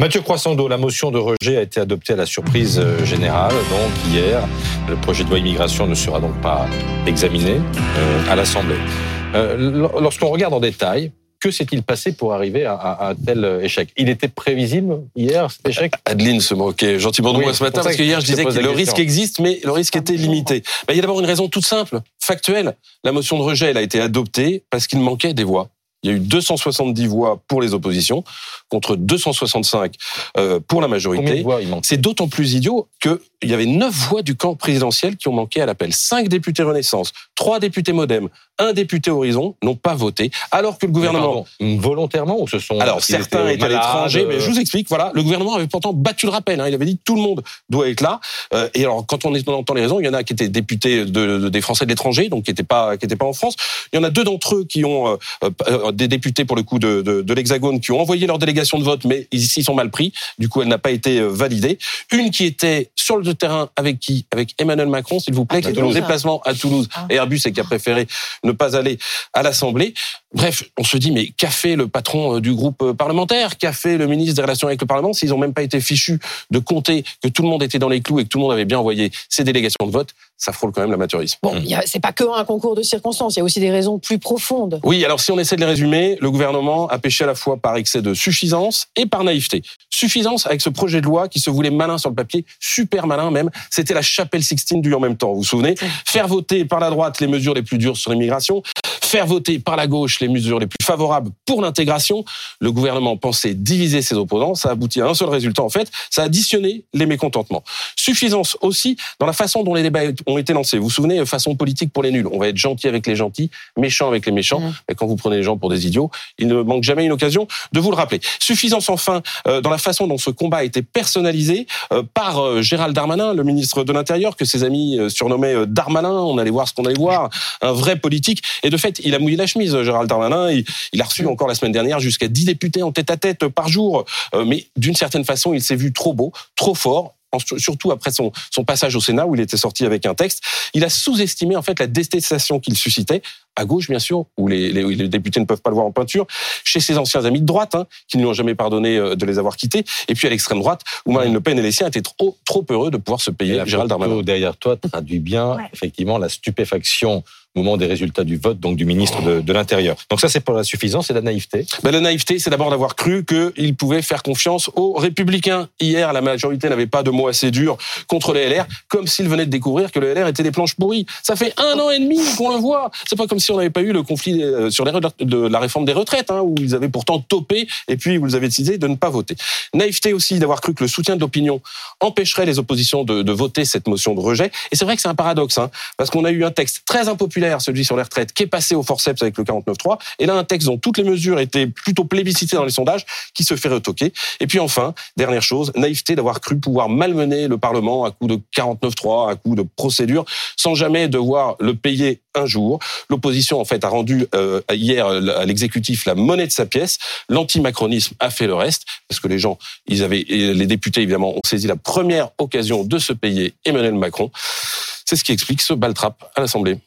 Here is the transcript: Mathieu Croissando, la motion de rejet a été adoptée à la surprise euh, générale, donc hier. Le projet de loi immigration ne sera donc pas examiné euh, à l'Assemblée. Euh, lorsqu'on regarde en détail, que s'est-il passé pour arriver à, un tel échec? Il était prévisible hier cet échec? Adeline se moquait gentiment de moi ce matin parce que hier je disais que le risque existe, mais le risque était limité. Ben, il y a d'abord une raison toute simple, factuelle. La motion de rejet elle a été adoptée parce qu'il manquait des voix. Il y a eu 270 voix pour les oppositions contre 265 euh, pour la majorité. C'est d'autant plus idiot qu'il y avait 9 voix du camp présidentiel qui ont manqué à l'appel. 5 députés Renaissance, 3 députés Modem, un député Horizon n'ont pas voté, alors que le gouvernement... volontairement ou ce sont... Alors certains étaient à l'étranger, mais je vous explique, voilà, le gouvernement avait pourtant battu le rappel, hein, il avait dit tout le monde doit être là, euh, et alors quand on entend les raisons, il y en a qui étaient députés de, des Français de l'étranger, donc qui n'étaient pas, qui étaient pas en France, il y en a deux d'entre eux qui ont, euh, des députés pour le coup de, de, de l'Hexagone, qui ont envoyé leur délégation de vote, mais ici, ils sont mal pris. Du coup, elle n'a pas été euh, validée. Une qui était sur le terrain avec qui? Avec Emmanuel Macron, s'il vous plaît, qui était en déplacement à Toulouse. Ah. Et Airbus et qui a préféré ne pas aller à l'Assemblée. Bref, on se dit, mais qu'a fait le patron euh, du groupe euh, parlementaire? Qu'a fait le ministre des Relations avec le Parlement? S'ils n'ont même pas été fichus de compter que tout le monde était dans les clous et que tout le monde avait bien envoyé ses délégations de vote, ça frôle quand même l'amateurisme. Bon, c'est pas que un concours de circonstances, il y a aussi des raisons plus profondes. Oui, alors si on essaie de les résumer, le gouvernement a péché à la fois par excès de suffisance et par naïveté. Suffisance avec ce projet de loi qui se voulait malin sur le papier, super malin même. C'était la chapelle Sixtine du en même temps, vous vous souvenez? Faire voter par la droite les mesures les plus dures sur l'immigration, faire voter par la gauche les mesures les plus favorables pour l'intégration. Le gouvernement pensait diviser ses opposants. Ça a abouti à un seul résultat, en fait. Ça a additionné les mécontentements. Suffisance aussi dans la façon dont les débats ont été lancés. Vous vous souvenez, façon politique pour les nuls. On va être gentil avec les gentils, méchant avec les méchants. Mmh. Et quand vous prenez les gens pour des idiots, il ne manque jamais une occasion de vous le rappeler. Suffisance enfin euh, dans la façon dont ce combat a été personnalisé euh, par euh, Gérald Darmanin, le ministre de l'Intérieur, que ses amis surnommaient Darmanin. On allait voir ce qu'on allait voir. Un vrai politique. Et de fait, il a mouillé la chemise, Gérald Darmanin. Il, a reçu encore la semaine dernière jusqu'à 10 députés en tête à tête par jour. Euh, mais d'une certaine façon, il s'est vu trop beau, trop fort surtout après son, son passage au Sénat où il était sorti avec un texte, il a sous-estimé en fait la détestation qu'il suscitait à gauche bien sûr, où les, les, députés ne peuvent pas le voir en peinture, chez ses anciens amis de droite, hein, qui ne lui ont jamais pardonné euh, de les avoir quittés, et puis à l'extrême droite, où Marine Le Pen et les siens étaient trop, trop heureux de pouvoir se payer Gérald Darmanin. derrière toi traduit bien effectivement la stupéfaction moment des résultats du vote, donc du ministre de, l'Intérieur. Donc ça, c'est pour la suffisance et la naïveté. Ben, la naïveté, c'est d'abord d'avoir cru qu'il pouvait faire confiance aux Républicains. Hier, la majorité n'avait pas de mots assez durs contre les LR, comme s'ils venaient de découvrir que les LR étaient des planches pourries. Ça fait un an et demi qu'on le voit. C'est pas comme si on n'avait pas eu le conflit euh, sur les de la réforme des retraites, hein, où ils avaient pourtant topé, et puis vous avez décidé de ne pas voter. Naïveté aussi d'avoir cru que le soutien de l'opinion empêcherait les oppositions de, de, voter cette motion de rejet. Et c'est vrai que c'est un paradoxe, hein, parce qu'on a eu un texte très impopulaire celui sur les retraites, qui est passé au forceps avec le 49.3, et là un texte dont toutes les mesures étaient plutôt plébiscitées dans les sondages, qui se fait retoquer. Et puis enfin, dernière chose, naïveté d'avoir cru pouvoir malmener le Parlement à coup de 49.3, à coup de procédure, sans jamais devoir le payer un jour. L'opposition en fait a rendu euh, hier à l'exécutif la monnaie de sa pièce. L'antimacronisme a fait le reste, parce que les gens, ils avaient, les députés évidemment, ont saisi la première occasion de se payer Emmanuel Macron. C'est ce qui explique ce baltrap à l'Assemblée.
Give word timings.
Mathieu 0.00 0.20
Croissando, 0.20 0.68
la 0.68 0.76
motion 0.76 1.10
de 1.10 1.18
rejet 1.18 1.56
a 1.56 1.62
été 1.62 1.80
adoptée 1.80 2.12
à 2.12 2.16
la 2.16 2.24
surprise 2.24 2.78
euh, 2.78 3.04
générale, 3.04 3.52
donc 3.52 4.12
hier. 4.12 4.46
Le 4.88 4.94
projet 4.94 5.24
de 5.24 5.28
loi 5.28 5.40
immigration 5.40 5.88
ne 5.88 5.94
sera 5.96 6.20
donc 6.20 6.40
pas 6.40 6.68
examiné 7.04 7.56
euh, 7.56 8.30
à 8.30 8.36
l'Assemblée. 8.36 8.78
Euh, 9.34 9.88
lorsqu'on 10.00 10.28
regarde 10.28 10.54
en 10.54 10.60
détail, 10.60 11.10
que 11.40 11.50
s'est-il 11.50 11.82
passé 11.82 12.12
pour 12.12 12.32
arriver 12.32 12.64
à, 12.64 13.08
un 13.08 13.14
tel 13.16 13.58
échec? 13.60 13.88
Il 13.96 14.08
était 14.08 14.28
prévisible 14.28 15.00
hier 15.16 15.50
cet 15.50 15.68
échec? 15.68 15.92
Adeline 16.04 16.40
se 16.40 16.54
moquait 16.54 17.00
gentiment 17.00 17.32
de 17.32 17.40
moi 17.40 17.52
ce 17.52 17.64
matin 17.64 17.80
parce 17.82 17.96
que 17.96 18.02
hier 18.02 18.20
je 18.20 18.26
disais 18.26 18.44
que 18.44 18.56
le 18.56 18.70
risque 18.70 19.00
existe, 19.00 19.40
mais 19.40 19.58
le 19.64 19.72
risque 19.72 19.96
était 19.96 20.14
limité. 20.14 20.62
Ben, 20.86 20.94
il 20.94 20.96
y 20.96 21.00
a 21.00 21.02
d'abord 21.02 21.18
une 21.18 21.26
raison 21.26 21.48
toute 21.48 21.66
simple, 21.66 22.00
factuelle. 22.20 22.76
La 23.02 23.10
motion 23.10 23.36
de 23.36 23.42
rejet 23.42 23.66
elle 23.66 23.76
a 23.76 23.82
été 23.82 24.00
adoptée 24.00 24.62
parce 24.70 24.86
qu'il 24.86 25.00
manquait 25.00 25.34
des 25.34 25.44
voix. 25.44 25.68
Il 26.02 26.10
y 26.10 26.12
a 26.12 26.16
eu 26.16 26.20
270 26.20 27.06
voix 27.06 27.40
pour 27.48 27.60
les 27.60 27.74
oppositions 27.74 28.22
contre 28.68 28.96
265 28.96 29.94
euh, 30.36 30.60
pour 30.60 30.80
la 30.80 30.88
majorité. 30.88 31.44
C'est 31.82 32.00
d'autant 32.00 32.28
plus 32.28 32.54
idiot 32.54 32.88
qu'il 33.00 33.18
y 33.42 33.54
avait 33.54 33.66
9 33.66 33.92
voix 33.92 34.22
du 34.22 34.36
camp 34.36 34.54
présidentiel 34.54 35.16
qui 35.16 35.28
ont 35.28 35.32
manqué 35.32 35.60
à 35.60 35.66
l'appel. 35.66 35.92
5 35.92 36.28
députés 36.28 36.62
Renaissance, 36.62 37.12
3 37.34 37.58
députés 37.58 37.92
Modem, 37.92 38.28
un 38.58 38.72
député 38.72 39.10
Horizon 39.10 39.54
n'ont 39.62 39.76
pas 39.76 39.94
voté, 39.94 40.30
alors 40.50 40.78
que 40.78 40.86
le 40.86 40.92
gouvernement... 40.92 41.46
volontairement 41.60 42.40
ou 42.40 42.48
ce 42.48 42.58
sont... 42.58 42.78
Alors 42.80 43.02
certains 43.02 43.48
étaient 43.48 43.64
à 43.64 43.68
l'étranger, 43.68 44.26
mais 44.28 44.40
je 44.40 44.50
vous 44.50 44.58
explique, 44.58 44.88
voilà, 44.88 45.10
le 45.14 45.22
gouvernement 45.22 45.54
avait 45.54 45.66
pourtant 45.66 45.92
battu 45.92 46.26
le 46.26 46.32
rappel, 46.32 46.60
hein, 46.60 46.68
il 46.68 46.74
avait 46.74 46.86
dit 46.86 46.98
tout 47.04 47.14
le 47.14 47.22
monde 47.22 47.42
doit 47.68 47.88
être 47.88 48.00
là, 48.00 48.20
euh, 48.54 48.68
et 48.74 48.84
alors 48.84 49.04
quand 49.06 49.24
on 49.24 49.34
entend 49.34 49.74
les 49.74 49.82
raisons, 49.82 50.00
il 50.00 50.06
y 50.06 50.08
en 50.08 50.14
a 50.14 50.22
qui 50.22 50.32
étaient 50.32 50.48
députés 50.48 51.04
de, 51.04 51.48
des 51.48 51.60
Français 51.60 51.84
de 51.84 51.90
l'étranger, 51.90 52.28
donc 52.28 52.44
qui 52.44 52.50
n'étaient 52.50 52.62
pas, 52.62 52.96
qui 52.96 53.06
étaient 53.06 53.16
pas 53.16 53.26
en 53.26 53.32
France, 53.32 53.56
il 53.92 53.96
y 53.96 53.98
en 53.98 54.04
a 54.04 54.10
deux 54.10 54.24
d'entre 54.24 54.56
eux 54.56 54.64
qui 54.64 54.84
ont, 54.84 55.18
euh, 55.44 55.92
des 55.92 56.08
députés 56.08 56.44
pour 56.44 56.56
le 56.56 56.62
coup 56.62 56.78
de, 56.78 57.02
de, 57.02 57.22
de 57.22 57.34
l'Hexagone, 57.34 57.80
qui 57.80 57.92
ont 57.92 58.00
envoyé 58.00 58.26
leur 58.26 58.38
délégation 58.38 58.78
de 58.78 58.84
vote, 58.84 59.04
mais 59.04 59.28
ici, 59.32 59.60
ils 59.60 59.64
sont 59.64 59.74
mal 59.74 59.90
pris. 59.90 60.12
Du 60.38 60.48
coup, 60.48 60.62
elle 60.62 60.68
n'a 60.68 60.78
pas 60.78 60.90
été 60.90 61.20
euh, 61.20 61.28
validée. 61.28 61.78
Une 62.12 62.30
qui 62.30 62.44
était 62.44 62.90
sur 62.96 63.16
le 63.16 63.34
terrain 63.34 63.70
avec 63.76 63.98
qui? 63.98 64.26
Avec 64.32 64.54
Emmanuel 64.58 64.88
Macron, 64.88 65.20
s'il 65.20 65.34
vous 65.34 65.44
plaît, 65.44 65.60
qui 65.60 65.68
était 65.68 65.82
en 65.82 65.90
déplacement 65.90 66.40
à 66.44 66.54
Toulouse. 66.54 66.88
Ah. 66.94 67.06
Et 67.10 67.14
Airbus 67.14 67.40
et 67.44 67.52
qui 67.52 67.60
a 67.60 67.64
préféré 67.64 68.06
ne 68.48 68.52
pas 68.52 68.76
aller 68.76 68.98
à 69.32 69.42
l'Assemblée. 69.42 69.94
Bref, 70.34 70.64
on 70.78 70.84
se 70.84 70.96
dit, 70.96 71.10
mais 71.10 71.28
qu'a 71.36 71.50
fait 71.50 71.76
le 71.76 71.88
patron 71.88 72.36
euh, 72.36 72.40
du 72.40 72.54
groupe 72.54 72.82
euh, 72.82 72.94
parlementaire? 72.94 73.56
Qu'a 73.56 73.72
fait 73.72 73.96
le 73.96 74.06
ministre 74.06 74.34
des 74.34 74.42
Relations 74.42 74.68
avec 74.68 74.80
le 74.80 74.86
Parlement? 74.86 75.12
S'ils 75.12 75.30
n'ont 75.30 75.38
même 75.38 75.54
pas 75.54 75.62
été 75.62 75.80
fichus 75.80 76.18
de 76.50 76.58
compter 76.58 77.04
que 77.22 77.28
tout 77.28 77.42
le 77.42 77.48
monde 77.48 77.62
était 77.62 77.78
dans 77.78 77.88
les 77.88 78.00
clous 78.00 78.20
et 78.20 78.24
que 78.24 78.28
tout 78.28 78.38
le 78.38 78.42
monde 78.42 78.52
avait 78.52 78.64
bien 78.64 78.78
envoyé 78.78 79.10
ses 79.28 79.44
délégations 79.44 79.86
de 79.86 79.92
vote, 79.92 80.14
ça 80.38 80.52
frôle 80.52 80.72
quand 80.72 80.80
même 80.80 80.90
l'amateurisme. 80.90 81.38
Bon, 81.42 81.60
c'est 81.84 82.00
pas 82.00 82.12
que 82.12 82.24
un 82.24 82.44
concours 82.44 82.76
de 82.76 82.82
circonstances, 82.82 83.36
il 83.36 83.40
y 83.40 83.42
a 83.42 83.44
aussi 83.44 83.60
des 83.60 83.70
raisons 83.70 83.98
plus 83.98 84.18
profondes. 84.18 84.80
Oui, 84.84 85.04
alors 85.04 85.20
si 85.20 85.32
on 85.32 85.38
essaie 85.38 85.56
de 85.56 85.60
les 85.60 85.66
résumer, 85.66 86.16
le 86.20 86.30
gouvernement 86.30 86.86
a 86.88 86.98
péché 86.98 87.24
à 87.24 87.26
la 87.26 87.34
fois 87.34 87.56
par 87.56 87.76
excès 87.76 88.02
de 88.02 88.14
suffisance 88.14 88.86
et 88.96 89.06
par 89.06 89.24
naïveté. 89.24 89.62
Suffisance 89.90 90.46
avec 90.46 90.60
ce 90.60 90.70
projet 90.70 91.00
de 91.00 91.06
loi 91.06 91.28
qui 91.28 91.40
se 91.40 91.50
voulait 91.50 91.70
malin 91.70 91.98
sur 91.98 92.10
le 92.10 92.14
papier, 92.14 92.44
super 92.60 93.06
malin 93.06 93.30
même. 93.30 93.50
C'était 93.70 93.94
la 93.94 94.02
chapelle 94.02 94.44
Sixtine 94.44 94.80
du 94.80 94.94
en 94.94 95.00
même 95.00 95.16
temps, 95.16 95.32
vous 95.32 95.38
vous 95.38 95.44
souvenez? 95.44 95.74
Faire 96.06 96.28
voter 96.28 96.64
par 96.64 96.78
la 96.78 96.90
droite 96.90 97.20
les 97.20 97.26
mesures 97.26 97.54
les 97.54 97.62
plus 97.62 97.78
dures 97.78 97.96
sur 97.96 98.12
l'immigration, 98.12 98.62
faire 99.02 99.26
voter 99.26 99.58
par 99.58 99.76
la 99.76 99.86
gauche 99.86 100.20
les 100.20 100.28
mesures 100.28 100.60
les 100.60 100.66
plus 100.68 100.77
favorables 100.88 101.30
pour 101.44 101.60
l'intégration. 101.60 102.24
Le 102.60 102.72
gouvernement 102.72 103.16
pensait 103.18 103.52
diviser 103.52 104.00
ses 104.00 104.14
opposants. 104.14 104.54
Ça 104.54 104.70
a 104.70 104.72
abouti 104.72 105.02
à 105.02 105.06
un 105.06 105.14
seul 105.14 105.28
résultat, 105.28 105.62
en 105.62 105.68
fait. 105.68 105.90
Ça 106.10 106.22
a 106.22 106.24
additionné 106.24 106.84
les 106.94 107.04
mécontentements. 107.04 107.62
Suffisance 107.94 108.56
aussi 108.62 108.96
dans 109.20 109.26
la 109.26 109.34
façon 109.34 109.62
dont 109.62 109.74
les 109.74 109.82
débats 109.82 110.00
ont 110.26 110.38
été 110.38 110.54
lancés. 110.54 110.78
Vous 110.78 110.84
vous 110.84 110.90
souvenez, 110.90 111.24
façon 111.26 111.54
politique 111.56 111.92
pour 111.92 112.02
les 112.02 112.10
nuls. 112.10 112.26
On 112.32 112.38
va 112.38 112.48
être 112.48 112.56
gentil 112.56 112.88
avec 112.88 113.06
les 113.06 113.16
gentils, 113.16 113.50
méchant 113.76 114.08
avec 114.08 114.24
les 114.24 114.32
méchants. 114.32 114.60
Mmh. 114.60 114.74
Et 114.90 114.94
quand 114.94 115.06
vous 115.06 115.16
prenez 115.16 115.36
les 115.36 115.42
gens 115.42 115.58
pour 115.58 115.68
des 115.68 115.86
idiots, 115.86 116.10
il 116.38 116.48
ne 116.48 116.62
manque 116.62 116.84
jamais 116.84 117.04
une 117.04 117.12
occasion 117.12 117.46
de 117.72 117.80
vous 117.80 117.90
le 117.90 117.96
rappeler. 117.96 118.20
Suffisance 118.38 118.88
enfin 118.88 119.22
euh, 119.46 119.60
dans 119.60 119.70
la 119.70 119.78
façon 119.78 120.06
dont 120.06 120.18
ce 120.18 120.30
combat 120.30 120.58
a 120.58 120.64
été 120.64 120.80
personnalisé 120.82 121.66
euh, 121.92 122.02
par 122.14 122.42
euh, 122.42 122.62
Gérald 122.62 122.94
Darmanin, 122.94 123.34
le 123.34 123.44
ministre 123.44 123.84
de 123.84 123.92
l'Intérieur, 123.92 124.36
que 124.36 124.44
ses 124.46 124.64
amis 124.64 124.98
surnommaient 125.08 125.66
Darmanin. 125.66 126.12
On 126.12 126.38
allait 126.38 126.50
voir 126.50 126.66
ce 126.66 126.72
qu'on 126.72 126.84
allait 126.84 126.94
voir. 126.94 127.28
Un 127.60 127.72
vrai 127.72 127.96
politique. 127.96 128.42
Et 128.62 128.70
de 128.70 128.76
fait, 128.76 129.00
il 129.04 129.14
a 129.14 129.18
mouillé 129.18 129.36
la 129.36 129.46
chemise, 129.46 129.80
Gérald 129.82 130.08
Darmanin. 130.08 130.50
Il, 130.50 130.64
a 131.00 131.04
reçu 131.04 131.26
encore 131.26 131.48
la 131.48 131.54
semaine 131.54 131.72
dernière 131.72 132.00
jusqu'à 132.00 132.28
10 132.28 132.44
députés 132.46 132.82
en 132.82 132.92
tête 132.92 133.10
à 133.10 133.16
tête 133.16 133.48
par 133.48 133.68
jour. 133.68 134.04
Euh, 134.34 134.44
mais 134.44 134.66
d'une 134.76 134.94
certaine 134.94 135.24
façon, 135.24 135.54
il 135.54 135.62
s'est 135.62 135.76
vu 135.76 135.92
trop 135.92 136.12
beau, 136.12 136.32
trop 136.56 136.74
fort 136.74 137.14
surtout 137.58 137.90
après 137.90 138.10
son, 138.10 138.32
son 138.50 138.64
passage 138.64 138.96
au 138.96 139.00
Sénat 139.00 139.26
où 139.26 139.34
il 139.34 139.40
était 139.40 139.56
sorti 139.56 139.84
avec 139.84 140.06
un 140.06 140.14
texte, 140.14 140.42
il 140.74 140.84
a 140.84 140.88
sous-estimé 140.88 141.56
en 141.56 141.62
fait 141.62 141.78
la 141.78 141.86
détestation 141.86 142.58
qu'il 142.60 142.76
suscitait 142.76 143.22
à 143.56 143.64
gauche 143.64 143.88
bien 143.88 143.98
sûr, 143.98 144.24
où 144.36 144.46
les, 144.46 144.70
les, 144.70 145.08
députés 145.08 145.40
ne 145.40 145.44
peuvent 145.44 145.60
pas 145.60 145.70
le 145.70 145.74
voir 145.74 145.86
en 145.86 145.90
peinture, 145.90 146.26
chez 146.62 146.78
ses 146.78 146.96
anciens 146.96 147.24
amis 147.24 147.40
de 147.40 147.46
droite, 147.46 147.74
hein, 147.74 147.86
qui 148.06 148.16
ne 148.16 148.22
lui 148.22 148.28
ont 148.28 148.32
jamais 148.32 148.54
pardonné 148.54 148.96
euh, 148.96 149.16
de 149.16 149.26
les 149.26 149.38
avoir 149.38 149.56
quittés, 149.56 149.84
et 150.06 150.14
puis 150.14 150.28
à 150.28 150.30
l'extrême 150.30 150.60
droite, 150.60 150.82
où 151.06 151.12
Marine 151.12 151.32
Le 151.32 151.40
Pen 151.40 151.58
et 151.58 151.62
les 151.62 151.72
siens 151.72 151.88
étaient 151.88 152.00
trop, 152.00 152.38
trop 152.44 152.64
heureux 152.70 152.92
de 152.92 152.98
pouvoir 152.98 153.20
se 153.20 153.32
payer 153.32 153.60
Gérald 153.66 153.90
Darmanin. 153.90 154.22
derrière 154.22 154.56
toi 154.56 154.76
traduit 154.76 155.18
bien 155.18 155.56
effectivement 155.72 156.18
la 156.18 156.28
stupéfaction 156.28 157.24
moment 157.58 157.76
des 157.76 157.86
résultats 157.86 158.24
du 158.24 158.36
vote, 158.36 158.60
donc 158.60 158.76
du 158.76 158.84
ministre 158.84 159.22
de, 159.22 159.52
l'Intérieur. 159.52 159.96
Donc 160.10 160.20
ça, 160.20 160.28
c'est 160.28 160.40
pour 160.40 160.54
la 160.54 160.62
suffisance 160.62 161.10
et 161.10 161.14
la 161.14 161.20
naïveté. 161.20 161.66
Ben, 161.82 161.90
la 161.90 162.00
naïveté, 162.00 162.38
c'est 162.38 162.50
d'abord 162.50 162.70
d'avoir 162.70 162.96
cru 162.96 163.24
qu'il 163.24 163.74
pouvait 163.74 164.02
faire 164.02 164.22
confiance 164.22 164.70
aux 164.76 164.92
Républicains. 164.92 165.68
Hier, 165.80 166.12
la 166.12 166.20
majorité 166.20 166.68
n'avait 166.68 166.86
pas 166.86 167.02
de 167.02 167.10
mots 167.10 167.28
assez 167.28 167.50
durs 167.50 167.76
contre 168.06 168.32
les 168.32 168.48
LR, 168.48 168.66
comme 168.88 169.06
s'ils 169.06 169.28
venaient 169.28 169.46
de 169.46 169.50
découvrir 169.50 169.90
que 169.90 169.98
les 169.98 170.14
LR 170.14 170.28
étaient 170.28 170.42
des 170.42 170.50
planches 170.50 170.74
pourries. 170.74 171.06
Ça 171.22 171.36
fait 171.36 171.52
un 171.56 171.78
an 171.78 171.90
et 171.90 171.98
demi 171.98 172.18
qu'on 172.36 172.50
le 172.50 172.60
voit. 172.60 172.90
C'est 173.08 173.16
pas 173.16 173.26
comme 173.26 173.40
si 173.40 173.50
on 173.50 173.56
n'avait 173.56 173.70
pas 173.70 173.82
eu 173.82 173.92
le 173.92 174.02
conflit 174.02 174.42
euh, 174.42 174.70
sur 174.70 174.84
les 174.84 174.92
de 175.20 175.48
la 175.48 175.58
réforme 175.58 175.84
des 175.84 175.92
retraites, 175.92 176.30
hein, 176.30 176.40
où 176.42 176.54
ils 176.58 176.74
avaient 176.74 176.88
pourtant 176.88 177.18
topé, 177.20 177.68
et 177.88 177.96
puis 177.96 178.16
vous 178.16 178.34
avez 178.34 178.48
décidé 178.48 178.78
de 178.78 178.88
ne 178.88 178.96
pas 178.96 179.10
voter. 179.10 179.36
Naïveté 179.74 180.12
aussi 180.12 180.38
d'avoir 180.38 180.60
cru 180.60 180.74
que 180.74 180.84
le 180.84 180.88
soutien 180.88 181.16
de 181.16 181.20
l'opinion 181.20 181.60
empêcherait 182.00 182.46
les 182.46 182.58
oppositions 182.58 183.04
de, 183.04 183.22
de, 183.22 183.32
voter 183.32 183.64
cette 183.64 183.86
motion 183.86 184.14
de 184.14 184.20
rejet. 184.20 184.50
Et 184.72 184.76
c'est 184.76 184.84
vrai 184.84 184.96
que 184.96 185.02
c'est 185.02 185.08
un 185.08 185.14
paradoxe, 185.14 185.58
hein, 185.58 185.70
parce 185.96 186.10
qu'on 186.10 186.24
a 186.24 186.30
eu 186.30 186.44
un 186.44 186.50
texte 186.50 186.82
très 186.86 187.08
impopulaire 187.08 187.47
celui 187.58 187.84
sur 187.84 187.96
les 187.96 188.02
retraites, 188.02 188.32
qui 188.32 188.44
est 188.44 188.48
passé 188.48 188.74
au 188.74 188.82
forceps 188.82 189.22
avec 189.22 189.36
le 189.38 189.44
49.3, 189.44 189.98
et 190.18 190.26
là 190.26 190.34
un 190.34 190.44
texte 190.44 190.68
dont 190.68 190.78
toutes 190.78 190.98
les 190.98 191.04
mesures 191.04 191.40
étaient 191.40 191.66
plutôt 191.66 192.04
plébiscitées 192.04 192.56
dans 192.56 192.64
les 192.64 192.70
sondages, 192.70 193.04
qui 193.34 193.44
se 193.44 193.56
fait 193.56 193.68
retoquer. 193.68 194.12
Et 194.40 194.46
puis 194.46 194.60
enfin, 194.60 194.94
dernière 195.16 195.42
chose, 195.42 195.72
naïveté 195.74 196.14
d'avoir 196.14 196.40
cru 196.40 196.58
pouvoir 196.58 196.88
malmener 196.88 197.48
le 197.48 197.58
Parlement 197.58 198.04
à 198.04 198.10
coup 198.10 198.26
de 198.26 198.38
49.3, 198.56 199.32
à 199.32 199.36
coup 199.36 199.54
de 199.54 199.62
procédure, 199.62 200.24
sans 200.56 200.74
jamais 200.74 201.08
devoir 201.08 201.56
le 201.60 201.74
payer 201.74 202.20
un 202.34 202.46
jour. 202.46 202.78
L'opposition 203.08 203.60
en 203.60 203.64
fait 203.64 203.84
a 203.84 203.88
rendu 203.88 204.26
euh, 204.34 204.60
hier 204.70 205.06
à 205.06 205.44
l'exécutif 205.44 206.04
la 206.06 206.14
monnaie 206.14 206.46
de 206.46 206.52
sa 206.52 206.66
pièce. 206.66 206.98
L'antimacronisme 207.28 208.14
a 208.20 208.30
fait 208.30 208.46
le 208.46 208.54
reste, 208.54 208.84
parce 209.08 209.20
que 209.20 209.28
les 209.28 209.38
gens, 209.38 209.58
ils 209.86 210.02
avaient, 210.02 210.24
les 210.28 210.66
députés 210.66 211.02
évidemment, 211.02 211.36
ont 211.36 211.40
saisi 211.44 211.66
la 211.66 211.76
première 211.76 212.30
occasion 212.38 212.84
de 212.84 212.98
se 212.98 213.12
payer 213.12 213.54
Emmanuel 213.64 213.94
Macron. 213.94 214.30
C'est 215.04 215.16
ce 215.16 215.24
qui 215.24 215.32
explique 215.32 215.62
ce 215.62 215.72
baltrap 215.72 216.30
à 216.34 216.40
l'Assemblée. 216.40 216.78